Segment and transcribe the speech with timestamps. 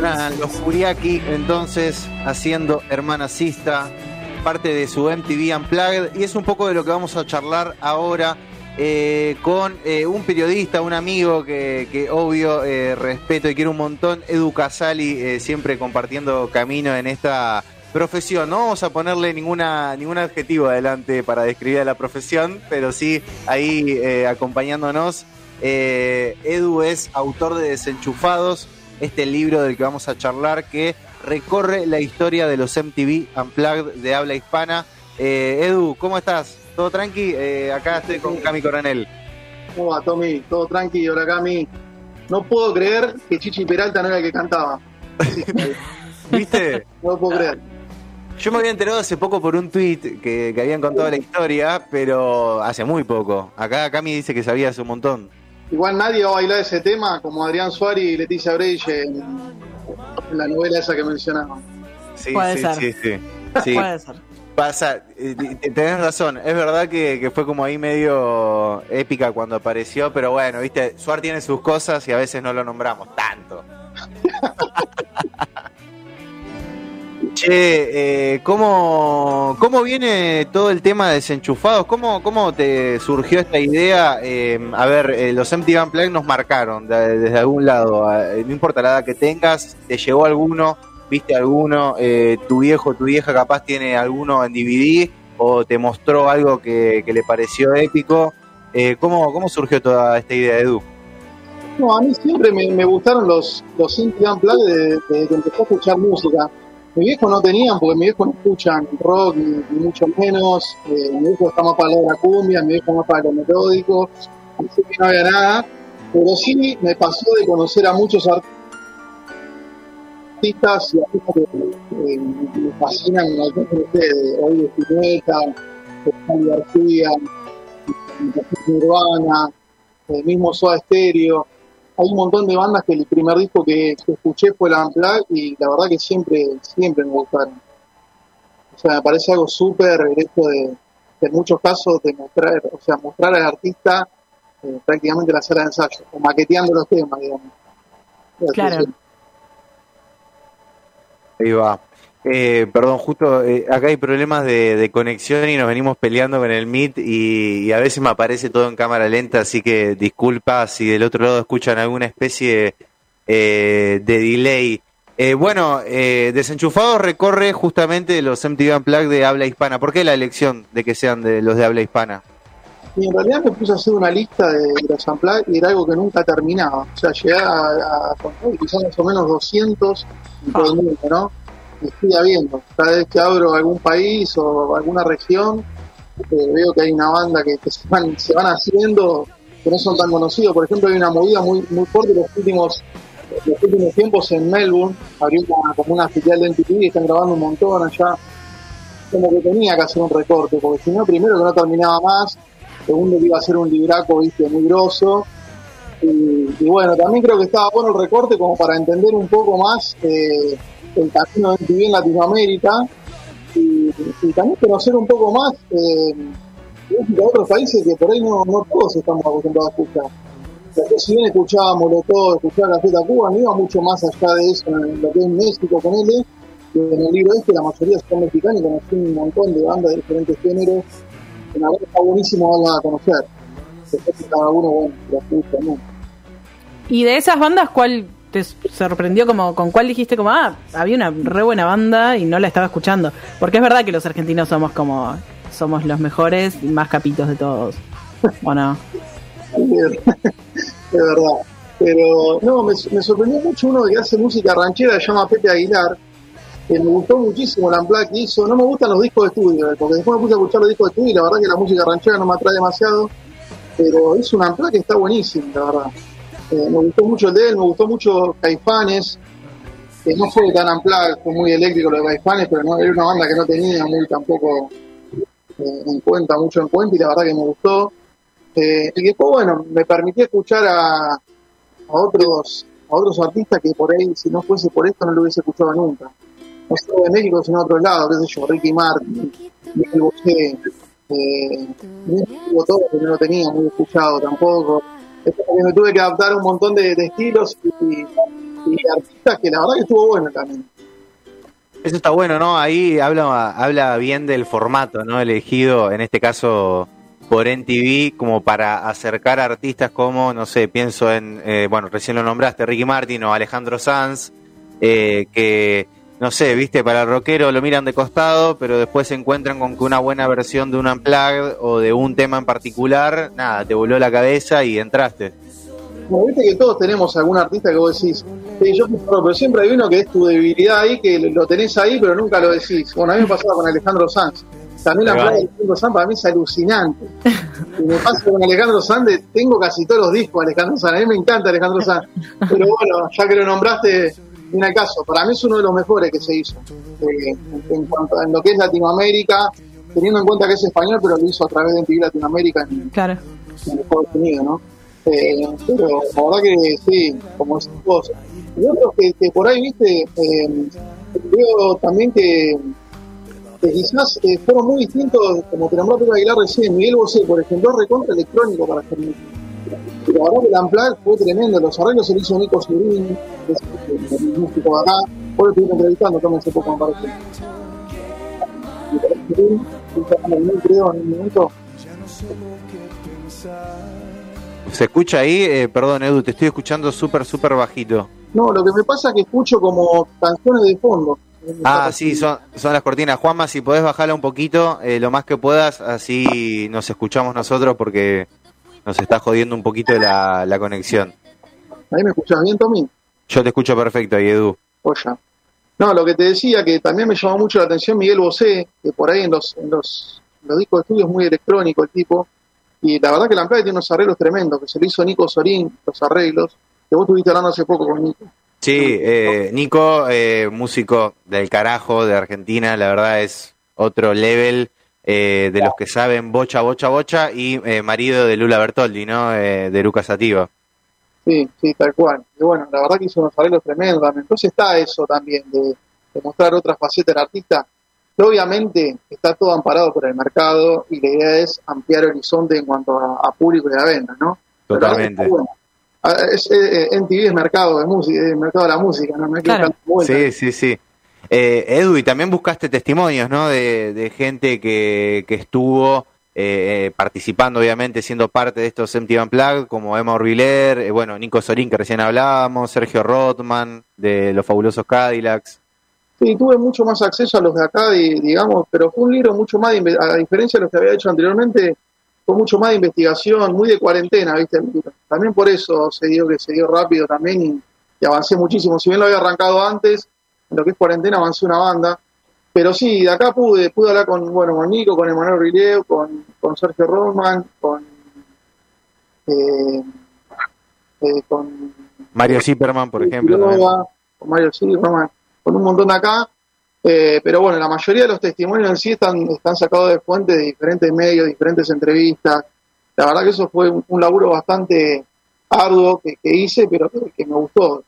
[0.00, 3.90] Los Furiaki entonces haciendo Hermana Sista,
[4.42, 7.76] parte de su MTV Unplugged, y es un poco de lo que vamos a charlar
[7.82, 8.38] ahora
[8.78, 13.76] eh, con eh, un periodista, un amigo que, que obvio eh, respeto y quiero un
[13.76, 17.62] montón, Edu Casali, siempre compartiendo camino en esta
[17.92, 18.48] profesión.
[18.48, 23.22] No vamos a ponerle ninguna ningún adjetivo adelante para describir a la profesión, pero sí
[23.46, 25.26] ahí acompañándonos.
[25.60, 28.66] Edu es autor de Desenchufados,
[29.00, 33.94] este libro del que vamos a charlar que recorre la historia de los MTV Unplugged
[33.94, 34.86] de habla hispana.
[35.18, 36.56] Eh, Edu, ¿cómo estás?
[36.76, 37.32] ¿Todo tranqui?
[37.34, 39.06] Eh, acá estoy con Cami Coronel.
[39.74, 40.40] ¿Cómo va, Tommy?
[40.48, 41.08] ¿Todo tranqui?
[41.08, 41.68] Hola, Cami.
[42.28, 44.80] No puedo creer que Chichi Peralta no era el que cantaba.
[46.30, 46.86] ¿Viste?
[47.02, 47.58] no lo puedo creer.
[48.38, 52.62] Yo me había enterado hace poco por un tweet que, habían contado la historia, pero
[52.62, 53.52] hace muy poco.
[53.56, 55.30] Acá Cami dice que sabía hace un montón.
[55.70, 59.20] Igual nadie va a bailar ese tema como Adrián Suárez y Leticia Breich en,
[60.32, 61.58] la novela esa que mencionaba.
[62.16, 62.74] Sí, Puede sí, ser.
[62.74, 64.16] sí, sí, Puede ser.
[64.54, 65.34] Pasa, eh,
[65.74, 70.98] tenés razón, es verdad que, fue como ahí medio épica cuando apareció, pero bueno, viste,
[70.98, 73.64] Suárez tiene sus cosas y a veces no lo nombramos tanto.
[77.42, 81.86] Che, eh, ¿cómo, ¿cómo viene todo el tema de desenchufados?
[81.86, 84.18] ¿Cómo, cómo te surgió esta idea?
[84.22, 88.12] Eh, a ver, eh, los MTV Unplugged nos marcaron desde algún lado.
[88.12, 90.76] Eh, no importa la edad que tengas, te llegó alguno,
[91.08, 91.94] viste alguno,
[92.46, 97.22] tu viejo, tu vieja capaz tiene alguno en DVD o te mostró algo que, le
[97.22, 98.34] pareció épico.
[99.00, 100.82] ¿cómo, ¿Cómo surgió toda esta idea, Edu?
[101.78, 105.96] No, a mí siempre me, gustaron los, los MTV Unplugged desde que empecé a escuchar
[105.96, 106.50] música
[106.94, 110.76] mi viejo no tenían, porque mi viejo no escuchan rock ni, mucho menos.
[110.86, 114.10] Eh, mi viejo está más para la cumbia, mi viejo más para lo metódico,
[114.58, 115.66] así que no había nada.
[116.12, 118.52] Pero sí me pasó de conocer a muchos artistas
[120.94, 121.46] y artistas que
[122.18, 123.42] me fascinan, de
[124.42, 125.38] hoy de Spinetta,
[126.26, 127.10] Juan García,
[128.66, 129.52] Nirvana,
[130.08, 131.46] el mismo Soda Stereo
[132.00, 135.54] hay un montón de bandas que el primer disco que, escuché fue la Unplugged y
[135.58, 137.60] la verdad que siempre, siempre me gustaron.
[138.74, 140.74] O sea, me parece algo súper el hecho de,
[141.20, 144.08] en muchos casos, de mostrar, o sea, mostrar al artista
[144.62, 147.52] eh, prácticamente la sala de ensayo, o maqueteando los temas, digamos.
[148.54, 148.86] Claro.
[151.38, 151.78] Ahí va.
[152.24, 156.66] Eh, perdón, justo eh, acá hay problemas de, conexión y nos venimos peleando con el
[156.66, 161.02] Meet y, a veces me aparece todo en cámara lenta, así que disculpa si del
[161.02, 162.74] otro lado escuchan alguna especie
[163.26, 164.82] eh, de delay.
[165.38, 169.78] bueno, Desenchufado recorre justamente los MTV Unplugged de habla hispana.
[169.78, 172.22] ¿Por qué la elección de que sean de los de habla hispana?
[172.96, 175.86] Y en realidad me puse a hacer una lista de, los Unplugged y era algo
[175.86, 176.82] que nunca terminaba.
[176.82, 180.06] O sea, llegar a, contar quizás más o menos 200
[180.46, 181.32] en todo el mundo, ¿no?
[181.82, 182.62] Estoy habiendo.
[182.76, 185.64] Cada vez que abro algún país o alguna región,
[186.18, 189.26] eh, veo que hay una banda que, se, van, se van haciendo
[189.62, 190.54] que no son tan conocidos.
[190.54, 192.82] Por ejemplo, hay una movida muy muy fuerte los últimos
[193.44, 194.96] los últimos tiempos en Melbourne.
[195.20, 195.42] Abrió
[195.76, 198.16] como una filial de NTV y están grabando un montón allá.
[199.10, 202.38] Como que tenía que hacer un recorte, porque si no, primero que no terminaba más,
[202.86, 204.48] segundo que iba a ser un libraco ¿viste?
[204.48, 205.26] muy grosso.
[206.02, 206.06] Y,
[206.60, 210.56] bueno, también creo que estaba bueno el recorte como para entender un poco más eh,
[210.96, 212.70] el camino de vivir en Latinoamérica
[213.54, 213.90] y,
[214.34, 216.14] también conocer un poco más eh,
[216.88, 220.10] de otros países que por ahí no, no todos estamos acostumbrados a escuchar.
[220.74, 224.68] Porque si bien escuchábamos todo, escuchaba Café Cuba, no iba mucho más allá de eso
[224.68, 226.24] en lo que es México con él,
[226.72, 229.90] que en el libro este la mayoría son mexicanos y conocí un montón de bandas
[229.90, 230.84] de diferentes géneros,
[231.52, 233.24] que la verdad está buenísimo a conocer.
[233.90, 235.89] Después cada uno, bueno, lo escucha, ¿no?
[236.90, 241.10] Y de esas bandas, ¿cuál te sorprendió como con cuál dijiste como ah había una
[241.10, 244.70] re buena banda y no la estaba escuchando porque es verdad que los argentinos somos
[244.70, 245.16] como
[245.50, 247.74] somos los mejores y más capitos de todos
[248.40, 248.76] bueno
[249.56, 251.42] es verdad.
[251.78, 255.96] Pero no me, sorprendió mucho uno que hace música ranchera se llama Pepe Aguilar
[256.68, 258.46] que me gustó muchísimo la Black que hizo.
[258.46, 260.88] No me gustan los discos de estudio porque después me puse a escuchar los discos
[260.88, 263.10] de estudio y la verdad que la música ranchera no me atrae demasiado
[263.76, 265.90] pero hizo una Black que está buenísima la verdad
[266.50, 269.18] eh, me gustó mucho el de él, me gustó mucho Caifanes,
[270.04, 273.04] que no fue tan amplado, fue muy eléctrico lo de Caifanes, pero no, era una
[273.04, 274.70] banda que no tenía muy tampoco
[275.58, 277.92] eh, en cuenta, mucho en cuenta, y la verdad que me gustó.
[278.54, 281.20] Eh, y después, bueno, me permití escuchar a, a
[281.88, 285.40] otros a otros artistas que por ahí, si no fuese por esto, no lo hubiese
[285.40, 286.10] escuchado nunca.
[286.68, 289.32] No solo de México, sino de otro lado, qué sé yo, Ricky Martin,
[289.74, 290.58] Miguel Bosé,
[291.08, 291.68] eh,
[292.66, 294.82] todo que no lo tenía muy escuchado tampoco
[295.24, 299.60] es que me tuve que adaptar un montón de, estilos y, y artistas que la
[299.60, 300.64] verdad que estuvo bueno también.
[301.82, 302.58] Eso está bueno, ¿no?
[302.58, 305.18] Ahí habla, habla bien del formato, ¿no?
[305.18, 306.88] Elegido, en este caso,
[307.30, 312.16] por NTV, como para acercar a artistas como, no sé, pienso en, eh, bueno, recién
[312.16, 314.30] lo nombraste, Ricky Martin o Alejandro Sanz,
[314.82, 315.86] eh, que,
[316.20, 319.78] no sé, viste, para el rockero lo miran de costado, pero después se encuentran con
[319.78, 323.72] que una buena versión de un unplugged o de un tema en particular, nada, te
[323.72, 325.32] voló la cabeza y entraste.
[326.10, 328.22] Como viste que todos tenemos algún artista que vos decís,
[328.60, 331.98] sí, yo pero siempre hay uno que es tu debilidad ahí, que lo tenés ahí,
[331.98, 332.94] pero nunca lo decís.
[332.94, 334.44] Bueno, a mí me pasaba con Alejandro Sanz.
[334.84, 337.06] También la playa de Alejandro Sanz para mí es alucinante.
[337.78, 340.96] Y me pasa con Alejandro Sanz, de, tengo casi todos los discos de Alejandro Sanz.
[340.96, 342.08] A mí me encanta Alejandro Sanz.
[342.40, 344.14] Pero bueno, ya que lo nombraste,
[344.50, 345.02] viene el caso.
[345.04, 346.56] Para mí es uno de los mejores que se hizo.
[347.00, 347.34] Eh,
[347.70, 349.50] en, cuanto, en lo que es Latinoamérica,
[349.94, 352.88] teniendo en cuenta que es español, pero lo hizo a través de MTV Latinoamérica en,
[352.90, 353.18] claro.
[353.66, 354.60] en Estados Unidos, ¿no?
[355.06, 358.16] Eh, pero la verdad que sí, como esas cosas.
[358.56, 360.68] Y otros que, que por ahí, viste, eh,
[361.14, 362.54] veo también que,
[363.60, 367.40] que quizás eh, fueron muy distintos, como te nombró Pedro Aguilar recién, Miguel Bosé, por
[367.40, 368.98] ejemplo, es recontra electrónico para hacer
[370.06, 373.16] verdad que el Amplar fue tremendo, los arreglos se hizo Nico Surín,
[373.46, 374.92] que es el músico de acá,
[375.36, 377.14] por lo estuvimos entrevistando también hace poco, me parece.
[379.96, 381.50] Y creo en un momento
[384.72, 385.42] ¿Se escucha ahí?
[385.42, 388.08] Eh, perdón, Edu, te estoy escuchando súper, súper bajito.
[388.34, 391.18] No, lo que me pasa es que escucho como canciones de fondo.
[391.64, 393.18] Ah, sí, son, son las cortinas.
[393.18, 397.76] Juanma, si podés bajarla un poquito, eh, lo más que puedas, así nos escuchamos nosotros
[397.76, 398.28] porque
[398.84, 401.12] nos está jodiendo un poquito la, la conexión.
[401.90, 402.88] ¿Ahí me escuchas bien, Tommy?
[403.28, 404.56] Yo te escucho perfecto ahí, Edu.
[404.82, 405.10] Oye.
[405.78, 408.92] No, lo que te decía, que también me llamó mucho la atención Miguel Bosé, que
[408.92, 412.28] por ahí en los, en los, los discos de estudio es muy electrónico el tipo,
[412.82, 415.78] y la verdad que la tiene unos arreglos tremendos, que se lo hizo Nico Sorín,
[415.86, 416.54] los arreglos,
[416.88, 418.26] que vos estuviste hablando hace poco con Nico.
[418.60, 424.70] Sí, eh, Nico, eh, músico del carajo de Argentina, la verdad es otro level
[425.02, 429.34] eh, de los que saben bocha, bocha, bocha, y eh, marido de Lula Bertoldi, ¿no?
[429.34, 430.48] Eh, de Lucas Sativa.
[431.24, 432.22] Sí, sí, tal cual.
[432.38, 434.22] Y bueno, la verdad que hizo unos arreglos tremendos también.
[434.22, 435.60] Entonces está eso también, de,
[436.14, 437.66] de mostrar otras facetas del artista.
[438.16, 442.66] Que obviamente está todo amparado por el mercado y la idea es ampliar horizonte en
[442.66, 444.38] cuanto a, a público y a venta, ¿no?
[444.66, 445.22] Pero Totalmente.
[445.22, 445.48] está bueno.
[446.02, 449.28] Ah, Es, eh, eh, MTV es mercado de música, es mercado de la música, no
[449.28, 449.68] me Claro.
[450.06, 450.78] Sí, sí, sí.
[451.28, 453.48] Eh, Edu, y también buscaste testimonios, ¿no?
[453.48, 459.22] De, de gente que, que estuvo eh, eh, participando, obviamente, siendo parte de estos MTV
[459.24, 464.46] Unplugged, como Emma Orbiler, eh, bueno, Nico Sorín, que recién hablábamos, Sergio Rothman, de Los
[464.46, 465.60] Fabulosos Cadillacs.
[466.18, 469.34] Sí, tuve mucho más acceso a los de acá, di- digamos, pero fue un libro
[469.34, 471.76] mucho más, de, a diferencia de los que había hecho anteriormente,
[472.26, 474.58] fue mucho más de investigación, muy de cuarentena, ¿viste?
[475.08, 477.60] También por eso se dio que se dio rápido también y,
[478.00, 478.78] y avancé muchísimo.
[478.78, 480.08] Si bien lo había arrancado antes,
[480.50, 481.98] en lo que es cuarentena avancé una banda.
[482.52, 486.24] Pero sí, de acá pude, pude hablar con, bueno, con Nico, con Emanuel Rileo, con,
[486.40, 487.84] con Sergio Roman, con,
[489.26, 489.82] eh,
[491.00, 491.72] eh, con
[492.14, 493.38] Mario Zipperman, por ejemplo.
[494.18, 495.08] Con Mario Silverman,
[495.42, 496.28] con un montón de acá.
[496.82, 500.36] Eh, pero bueno, la mayoría de los testimonios en sí están, están sacados de fuentes
[500.36, 502.44] de diferentes medios, diferentes entrevistas.
[502.96, 505.04] La verdad que eso fue un, un laburo bastante
[505.48, 507.84] arduo que, que hice, pero que, que me gustó.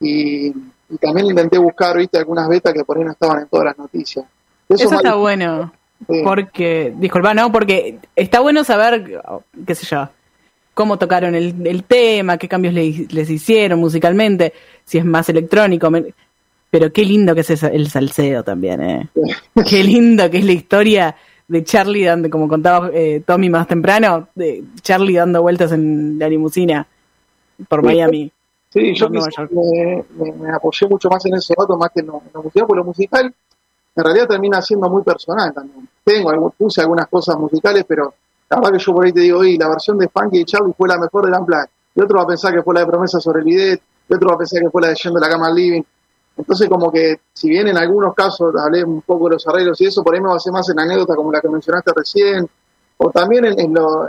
[0.00, 0.52] Y,
[0.92, 3.78] y también intenté buscar, viste, algunas betas que por ahí no estaban en todas las
[3.78, 4.24] noticias.
[4.68, 5.72] Eso está bueno.
[6.08, 6.20] sí.
[6.24, 9.20] Porque, disculpa, no, porque está bueno saber,
[9.66, 10.08] qué sé yo,
[10.74, 14.52] cómo tocaron el, el tema, qué cambios le- les hicieron musicalmente,
[14.84, 15.90] si es más electrónico.
[16.70, 19.08] Pero qué lindo que es el salseo también, ¿eh?
[19.68, 24.28] Qué lindo que es la historia de Charlie dando, como contaba eh, Tommy más temprano,
[24.34, 26.86] de Charlie dando vueltas en la limusina
[27.68, 27.86] por Sí.
[27.86, 28.32] Miami.
[28.72, 29.20] Sí, yo me,
[30.16, 32.66] me- me apoyé mucho más en esos datos más que en lo, en lo musical,
[32.66, 33.34] porque lo musical
[33.94, 35.88] en realidad termina siendo muy personal también.
[36.04, 38.14] Tengo, puse algunas cosas musicales, pero
[38.48, 40.72] la verdad que yo por ahí te digo, y la versión de Funky y Charlie
[40.76, 41.68] fue la mejor del Unplugged.
[41.94, 44.28] Y otro va a pensar que fue la de Promesa sobre el Bidet, y otro
[44.30, 45.82] va a pensar que fue la de Yendo a la Cama al Living.
[46.36, 49.86] Entonces como que, si bien en algunos casos hablé un poco de los arreglos y
[49.86, 52.48] eso, por ahí me basé más en anécdotas como la que mencionaste recién,
[52.96, 54.08] o también en, en lo,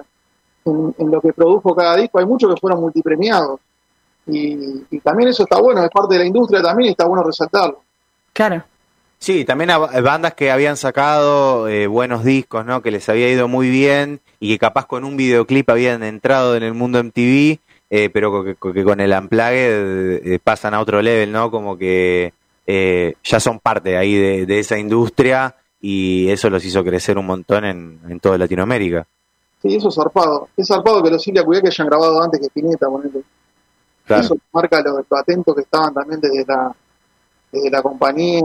[0.66, 2.20] en, en lo que produjo cada disco.
[2.20, 3.60] Hay muchos que fueron multipremiados.
[4.28, 7.24] Y, y también eso está bueno, es parte de la industria también y está bueno
[7.24, 7.82] resaltarlo.
[8.32, 8.64] Claro.
[9.20, 12.82] Sí, también a bandas que habían sacado eh, buenos discos, ¿no?
[12.82, 16.64] Que les había ido muy bien y que capaz con un videoclip habían entrado en
[16.64, 17.58] el mundo MTV,
[17.90, 21.52] eh, pero que, que con el Unplugged eh, pasan a otro level, ¿no?
[21.52, 22.34] Como que
[22.68, 27.26] eh, ya son parte ahí de, de esa industria y eso los hizo crecer un
[27.26, 29.06] montón en, en toda Latinoamérica.
[29.62, 30.50] Sí, eso es zarpado.
[30.58, 33.22] Es zarpado que los Silvia Cuidé que hayan grabado antes que Spinetta, ponete.
[34.08, 36.76] Eso marca lo, lo atentos que estaban también desde la,
[37.52, 38.42] desde la compañía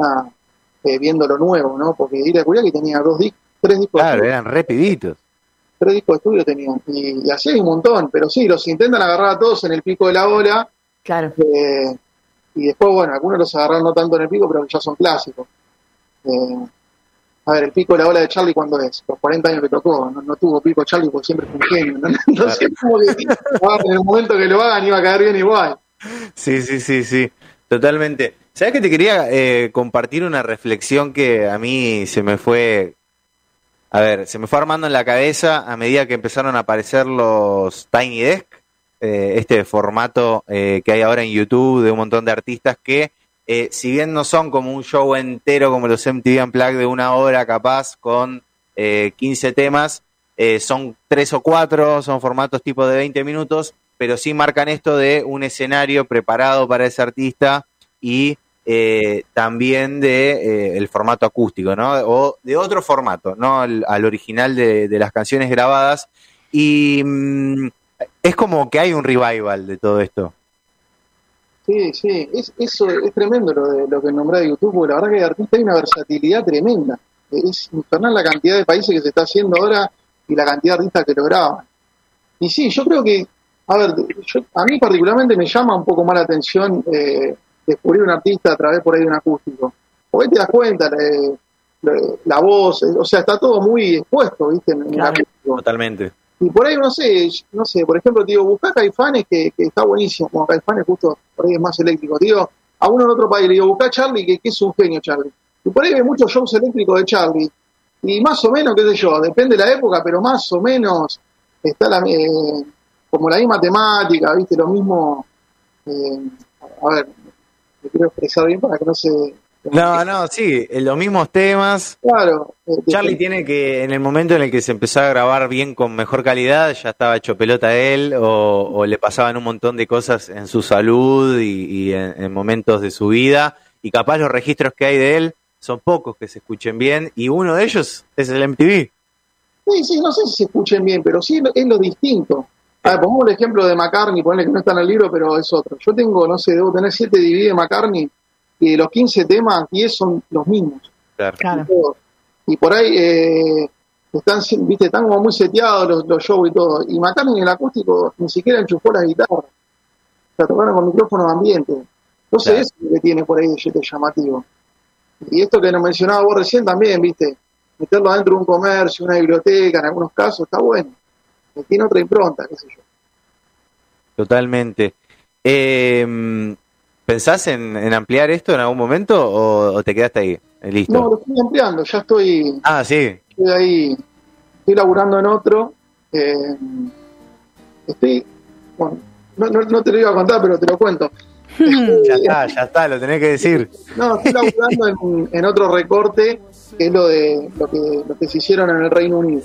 [0.85, 1.95] eh, viendo lo nuevo, ¿no?
[1.95, 4.01] Porque Ira que tenía dos discos, tres discos.
[4.01, 5.17] Claro, eran rapiditos.
[5.79, 6.81] Tres discos de estudio tenían.
[6.87, 9.83] Y, y, así hay un montón, pero sí, los intentan agarrar a todos en el
[9.83, 10.69] pico de la ola.
[11.03, 11.33] Claro.
[11.37, 11.97] Eh,
[12.55, 15.47] y después, bueno, algunos los agarraron no tanto en el pico, pero ya son clásicos.
[16.25, 16.67] Eh,
[17.49, 19.03] a ver, el pico de la ola de Charlie, ¿cuándo es?
[19.09, 20.11] Los 40 años que tocó.
[20.15, 21.99] No, no tuvo pico Charlie porque siempre fue un genio.
[21.99, 22.09] ¿no?
[22.27, 25.79] Entonces, como que en el momento que lo hagan iba a caer bien igual.
[26.35, 27.33] Sí, sí, sí, sí.
[27.67, 28.35] Totalmente.
[28.53, 32.97] ¿Sabes que te quería eh, compartir una reflexión que a mí se me fue.
[33.93, 37.07] A ver, se me fue armando en la cabeza a medida que empezaron a aparecer
[37.07, 38.47] los Tiny Desk,
[39.01, 43.11] eh, este formato eh, que hay ahora en YouTube de un montón de artistas que
[43.51, 47.15] eh, si bien no son como un show entero como los MTV Unplugged de una
[47.15, 48.43] hora capaz con
[48.77, 50.03] eh, 15 temas,
[50.37, 54.99] eh, son tres o cuatro, son formatos tipo de 20 minutos, pero sí marcan esto
[54.99, 57.67] de un escenario preparado para ese artista
[58.03, 58.37] y
[58.67, 61.91] eh, también de el formato acústico, ¿no?
[62.05, 63.63] O de otro formato, ¿no?
[63.63, 66.11] Al, al original de, de, las canciones grabadas.
[66.53, 67.69] Y mmm,
[68.23, 70.35] es como que hay un revival de todo esto.
[71.69, 75.01] Sí, sí, es, eso es tremendo lo, de, lo que nombré de YouTube, porque la
[75.03, 76.99] verdad que de artista hay una versatilidad tremenda.
[77.31, 79.91] Es infernal la cantidad de países que se está haciendo ahora
[80.27, 81.67] y la cantidad de artistas que lo graban.
[82.41, 83.27] Y sí, yo creo que,
[83.67, 83.95] a ver,
[84.25, 88.55] yo, a mí particularmente me llama un poco más la atención eh, descubrir un artista
[88.55, 89.75] a través por ahí de un acústico.
[90.11, 90.97] Porque te das cuenta, la,
[91.83, 91.93] la,
[92.25, 94.73] la voz, o sea, está todo muy expuesto, ¿viste?
[94.73, 95.57] En, claro, el acústico.
[95.57, 96.13] Totalmente.
[96.41, 99.85] Y por ahí, no sé, no sé, por ejemplo, digo, buscar Caifanes, que, que está
[99.85, 102.17] buenísimo, como Caifanes justo por ahí es más eléctrico.
[102.19, 105.01] Digo, a uno en otro país le digo, buscar Charlie, que, que, es un genio
[105.01, 105.33] Charlie.
[105.65, 107.51] Y por ahí ve muchos shows eléctricos de Charlie.
[108.03, 111.21] Y más o menos, qué sé yo, depende de la época, pero más o menos
[111.61, 112.65] está la, eh,
[113.11, 115.27] como la misma temática, viste, lo mismo,
[115.87, 116.21] eh,
[116.83, 117.09] a ver,
[117.83, 119.35] me quiero expresar bien para que no se
[119.73, 121.99] no, no, sí, los mismos temas.
[122.03, 122.55] Claro.
[122.67, 125.75] Eh, Charlie tiene que, en el momento en el que se empezó a grabar bien
[125.75, 129.87] con mejor calidad, ya estaba hecho pelota él, o, o le pasaban un montón de
[129.87, 134.31] cosas en su salud y, y en, en, momentos de su vida, y capaz los
[134.31, 138.05] registros que hay de él son pocos que se escuchen bien, y uno de ellos
[138.17, 138.91] es el MTV.
[139.67, 142.47] Sí, sí, no sé si se escuchen bien, pero sí es lo distinto.
[142.83, 145.39] A ver, pongamos el ejemplo de McCartney, ponle que no está en el libro, pero
[145.39, 145.77] es otro.
[145.79, 148.09] Yo tengo, no sé, debo tener siete DVD de McCartney
[148.61, 150.81] y de los 15 temas, 10 son los mismos.
[151.17, 151.67] Claro.
[152.47, 153.71] Y, y por ahí eh,
[154.13, 156.85] están, viste, están como muy seteados los, los shows y todo.
[156.89, 159.45] Y McCartney en el acústico ni siquiera enchufó las guitarras.
[160.37, 161.73] La tocaron con micrófono de ambiente.
[162.25, 162.61] Entonces claro.
[162.61, 164.45] eso es lo que tiene por ahí el llamativo.
[165.31, 167.37] Y esto que nos mencionaba vos recién también, viste,
[167.79, 170.91] meterlo dentro de un comercio, una biblioteca, en algunos casos, está bueno.
[171.69, 172.83] Tiene otra impronta, qué sé yo.
[174.15, 174.95] Totalmente.
[175.43, 176.57] Eh,
[177.09, 180.39] ¿Pensás en, en, ampliar esto en algún momento o, o, te quedaste ahí?
[180.71, 180.93] Listo.
[180.93, 182.61] No, lo estoy ampliando, ya estoy.
[182.63, 183.19] Ah, sí.
[183.31, 183.97] Estoy ahí,
[184.59, 185.73] estoy laburando en otro.
[186.13, 186.55] Eh,
[187.87, 188.27] estoy.
[188.77, 188.99] Bueno,
[189.39, 191.11] no, no, no, te lo iba a contar, pero te lo cuento.
[191.59, 193.71] ya está, ya está, lo tenés que decir.
[193.97, 196.43] No, estoy laburando en, en, otro recorte,
[196.77, 199.41] que es lo de lo que, lo que se hicieron en el Reino Unido.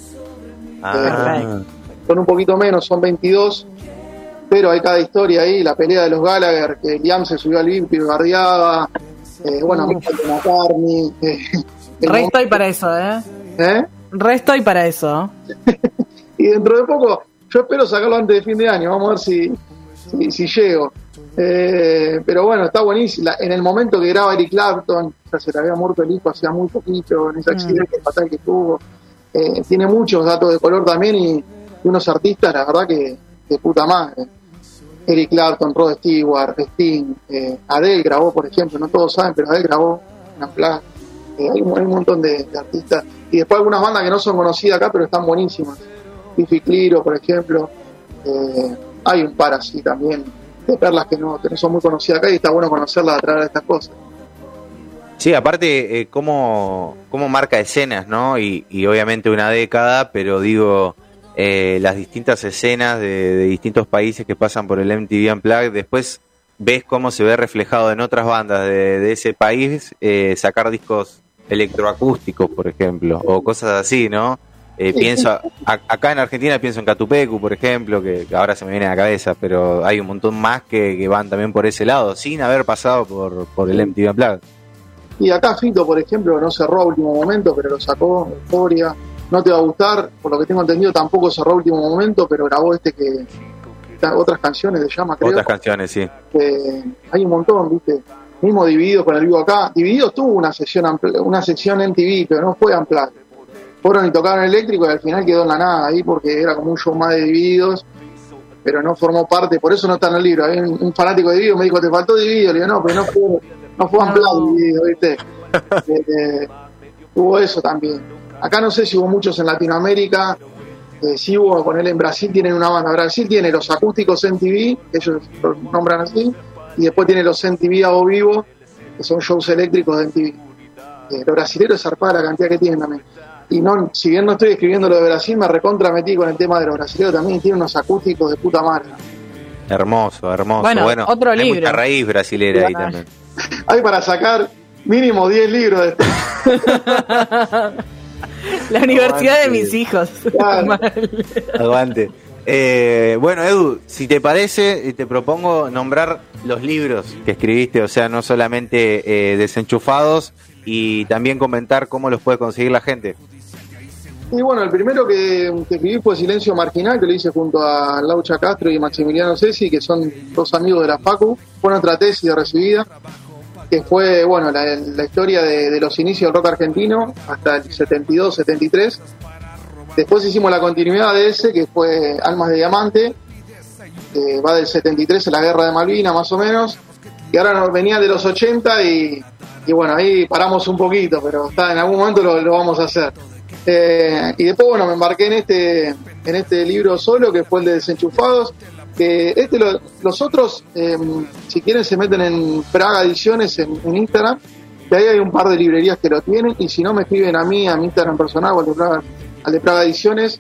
[0.82, 1.40] Ah.
[1.42, 1.64] Eh,
[2.08, 3.68] son un poquito menos, son 22
[4.54, 7.66] pero hay cada historia ahí, la pelea de los Gallagher, que Liam se subió al
[7.66, 8.88] limpio y guardiaba,
[9.44, 11.12] eh, bueno, McCartney.
[11.24, 11.40] Eh,
[12.02, 13.24] Resto y para eso, ¿eh?
[13.58, 13.84] ¿Eh?
[14.12, 15.28] Resto y para eso.
[16.38, 19.20] y dentro de poco, yo espero sacarlo antes de fin de año, vamos a ver
[19.20, 19.52] si,
[20.12, 20.94] si, si llego.
[21.36, 23.32] Eh, pero bueno, está buenísimo.
[23.40, 26.52] En el momento que graba Eric Clapton, ya se le había muerto el hijo hacía
[26.52, 28.04] muy poquito, en ese accidente mm.
[28.04, 28.80] fatal que tuvo.
[29.34, 31.44] Eh, tiene muchos datos de color también y, y
[31.86, 33.18] unos artistas, la verdad que
[33.50, 34.28] de puta madre.
[35.06, 39.64] Eric Clapton, Rod Stewart, Sting, eh, Adele grabó, por ejemplo, no todos saben, pero Adele
[39.64, 40.02] grabó
[40.38, 40.82] una plaga.
[41.38, 43.04] Eh, hay, un, montón de, artistas.
[43.32, 45.80] Y después algunas bandas que no son conocidas acá, pero están buenísimas.
[46.36, 47.70] Fifi Cliro, por ejemplo.
[48.26, 50.24] Eh, hay un par así también,
[50.66, 53.48] de perlas que no, son muy conocidas acá y está bueno conocerlas a través de
[53.48, 53.94] estas cosas.
[55.18, 58.38] Sí, aparte, eh, cómo, cómo marca escenas, ¿no?
[58.38, 60.96] Y, y obviamente una década, pero digo,
[61.36, 66.22] eh, las distintas escenas de, de, distintos países que pasan por el MTV Unplugged, después
[66.58, 71.22] ves cómo se ve reflejado en otras bandas de, de ese país eh, sacar discos
[71.50, 74.40] electroacústicos, por ejemplo, o cosas así, ¿no?
[74.78, 78.66] Eh, pienso, a, acá en Argentina pienso en Catupecu, por ejemplo, que, que, ahora se
[78.66, 81.66] me viene a la cabeza, pero hay un montón más que, que van también por
[81.66, 84.40] ese lado, sin haber pasado por, por el MTV Unplugged.
[85.20, 88.96] Y acá Fito, por ejemplo, no cerró a último momento, pero lo sacó, Euforia,
[89.34, 92.46] no te va a gustar, por lo que tengo entendido tampoco cerró último momento, pero
[92.46, 93.26] grabó este que,
[94.16, 95.32] otras canciones de llama, creo.
[95.32, 96.08] Otras canciones, sí.
[96.34, 98.04] Eh, hay un montón, ¿viste?
[98.42, 99.72] Mismo Divididos con el vivo acá.
[99.74, 103.12] Divididos tuvo una sesión una sección en TV, pero no fue ampliada.
[103.82, 106.72] Fueron y tocaron eléctrico y al final quedó en la nada ahí porque era como
[106.72, 107.84] un show más de Divididos,
[108.64, 110.46] pero no formó parte, por eso no está en el libro.
[110.46, 112.54] Hay un, fanático de Divididos me dijo, te faltó Divididos.
[112.54, 113.22] Le digo, no, pero no fue,
[113.80, 115.18] no fue Divididos, ¿viste?
[115.88, 116.48] Eh,
[117.16, 118.02] hubo eso también.
[118.44, 120.38] Acá no sé si hubo muchos en Latinoamérica,
[121.02, 122.92] eh, sí hubo, con él en Brasil tienen una banda.
[122.92, 126.30] Brasil tiene los acústicos en TV, ellos los nombran así,
[126.76, 128.46] y después tiene los MTV a o vivo,
[128.98, 130.28] que son shows eléctricos de MTV.
[130.28, 133.02] Eh, los brasileños es zarpada la cantidad que tienen también.
[133.50, 136.36] Y no, si bien no estoy escribiendo lo de Brasil, me recontra metí con el
[136.36, 138.90] tema de los brasileños también, tienen unos acústicos de puta madre.
[139.70, 140.64] Hermoso, hermoso.
[140.84, 141.62] Bueno, otro hay libro.
[141.62, 143.06] Mucha raíz brasilera ahí también.
[143.68, 144.50] hay para sacar
[144.84, 146.04] mínimo 10 libros de esto.
[148.70, 150.10] La universidad de mis hijos.
[151.60, 152.10] Aguante.
[152.46, 157.88] Eh, bueno, Edu, si te parece, eh, te propongo nombrar los libros que escribiste, o
[157.88, 160.34] sea, no solamente eh, desenchufados,
[160.66, 163.16] y también comentar cómo los puede conseguir la gente.
[164.32, 168.40] Y bueno, el primero que, escribí fue Silencio Marginal, que lo hice junto a Laucha
[168.40, 171.38] Castro y Maximiliano Cesi, que son dos amigos de la FACU.
[171.62, 172.86] Fue nuestra tesis de recibida
[173.74, 179.02] que fue bueno la, historia de, los inicios del rock argentino hasta el 72, 73.
[179.98, 183.16] Después hicimos la continuidad de ese, que fue Almas de Diamante,
[184.14, 186.78] que va del 73 a la Guerra de Malvinas más o menos,
[187.32, 189.24] y ahora nos venía de los 80 y,
[189.70, 193.12] bueno, ahí paramos un poquito, pero está, en algún momento lo, vamos a hacer.
[193.66, 197.66] Eh, y después, bueno, me embarqué en este, en este libro solo, que fue el
[197.66, 198.54] de Desenchufados,
[198.98, 200.98] que este los otros eh,
[201.48, 204.40] si quieren se meten en Praga Ediciones en, Instagram.
[204.90, 206.56] Que ahí hay un par de librerías que lo tienen.
[206.60, 209.02] Y si no me escriben a mí a mi Instagram personal o al de Praga,
[209.44, 210.40] al de Praga Ediciones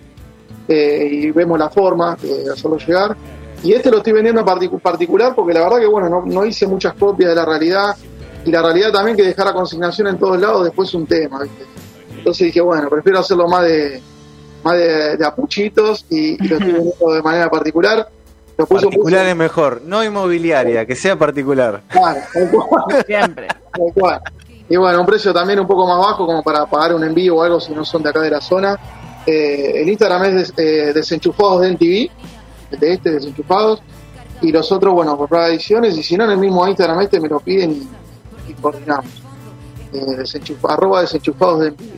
[0.67, 3.15] eh, y vemos la forma de hacerlo llegar.
[3.63, 6.67] Y este lo estoy vendiendo en particular porque la verdad que bueno no, no, hice
[6.67, 7.95] muchas copias de la realidad.
[8.45, 11.39] Y la realidad también que dejar a consignación en todos lados después es un tema
[12.23, 14.01] entonces dije bueno prefiero hacerlo más de
[14.63, 18.07] más de, apuchitos y, y lo estoy vendiendo de manera particular
[18.55, 21.81] particular es mejor, no inmobiliaria, que sea particular.
[21.87, 22.21] Claro,
[23.05, 23.47] siempre.
[24.69, 27.43] Y bueno, un precio también un poco más bajo como para pagar un envío o
[27.43, 28.79] algo si no son de acá de la zona.
[29.25, 33.81] Eh, el Instagram es eh, desenchufados de NTV, de este, desenchufados.
[34.41, 35.97] Y los otros, bueno, por ediciones.
[35.97, 37.87] Y si no, en el mismo Instagram este me lo piden
[38.47, 39.05] y, coordinamos.
[39.93, 40.23] Eh,
[40.67, 41.93] arroba desenchufados de NTV.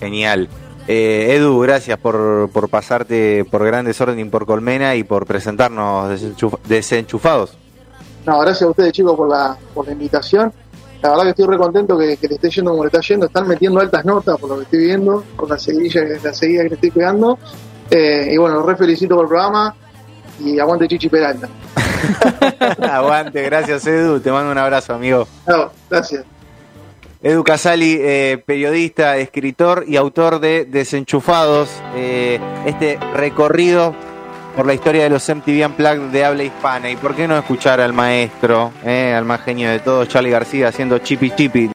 [0.00, 0.48] Genial.
[0.88, 6.20] Eh, Edu, gracias por, por pasarte por Gran Desorden y por Colmena y por presentarnos
[6.66, 7.56] desenchufados.
[8.26, 10.52] No, gracias a ustedes chicos por la, por la invitación.
[11.02, 13.26] La verdad que estoy re contento que, que le esté yendo como le está yendo.
[13.26, 16.68] Están metiendo altas notas por lo que estoy viendo, por la seguida, la seguida que
[16.68, 17.38] le estoy pegando.
[17.90, 19.74] Eh, y bueno, re felicito por el programa
[20.40, 21.48] y aguante Chichi Peralta.
[22.90, 24.20] aguante, gracias Edu.
[24.20, 25.26] Te mando un abrazo, amigo.
[25.46, 26.24] No, gracias.
[27.24, 33.94] Edu Casali, eh, periodista, escritor y autor de Desenchufados, eh, este recorrido
[34.56, 36.90] por la historia de los MTV Unplugged de habla hispana.
[36.90, 40.66] ¿Y por qué no escuchar al maestro, eh, al más genio de todos, Charlie García,
[40.66, 41.70] haciendo chipi chipi?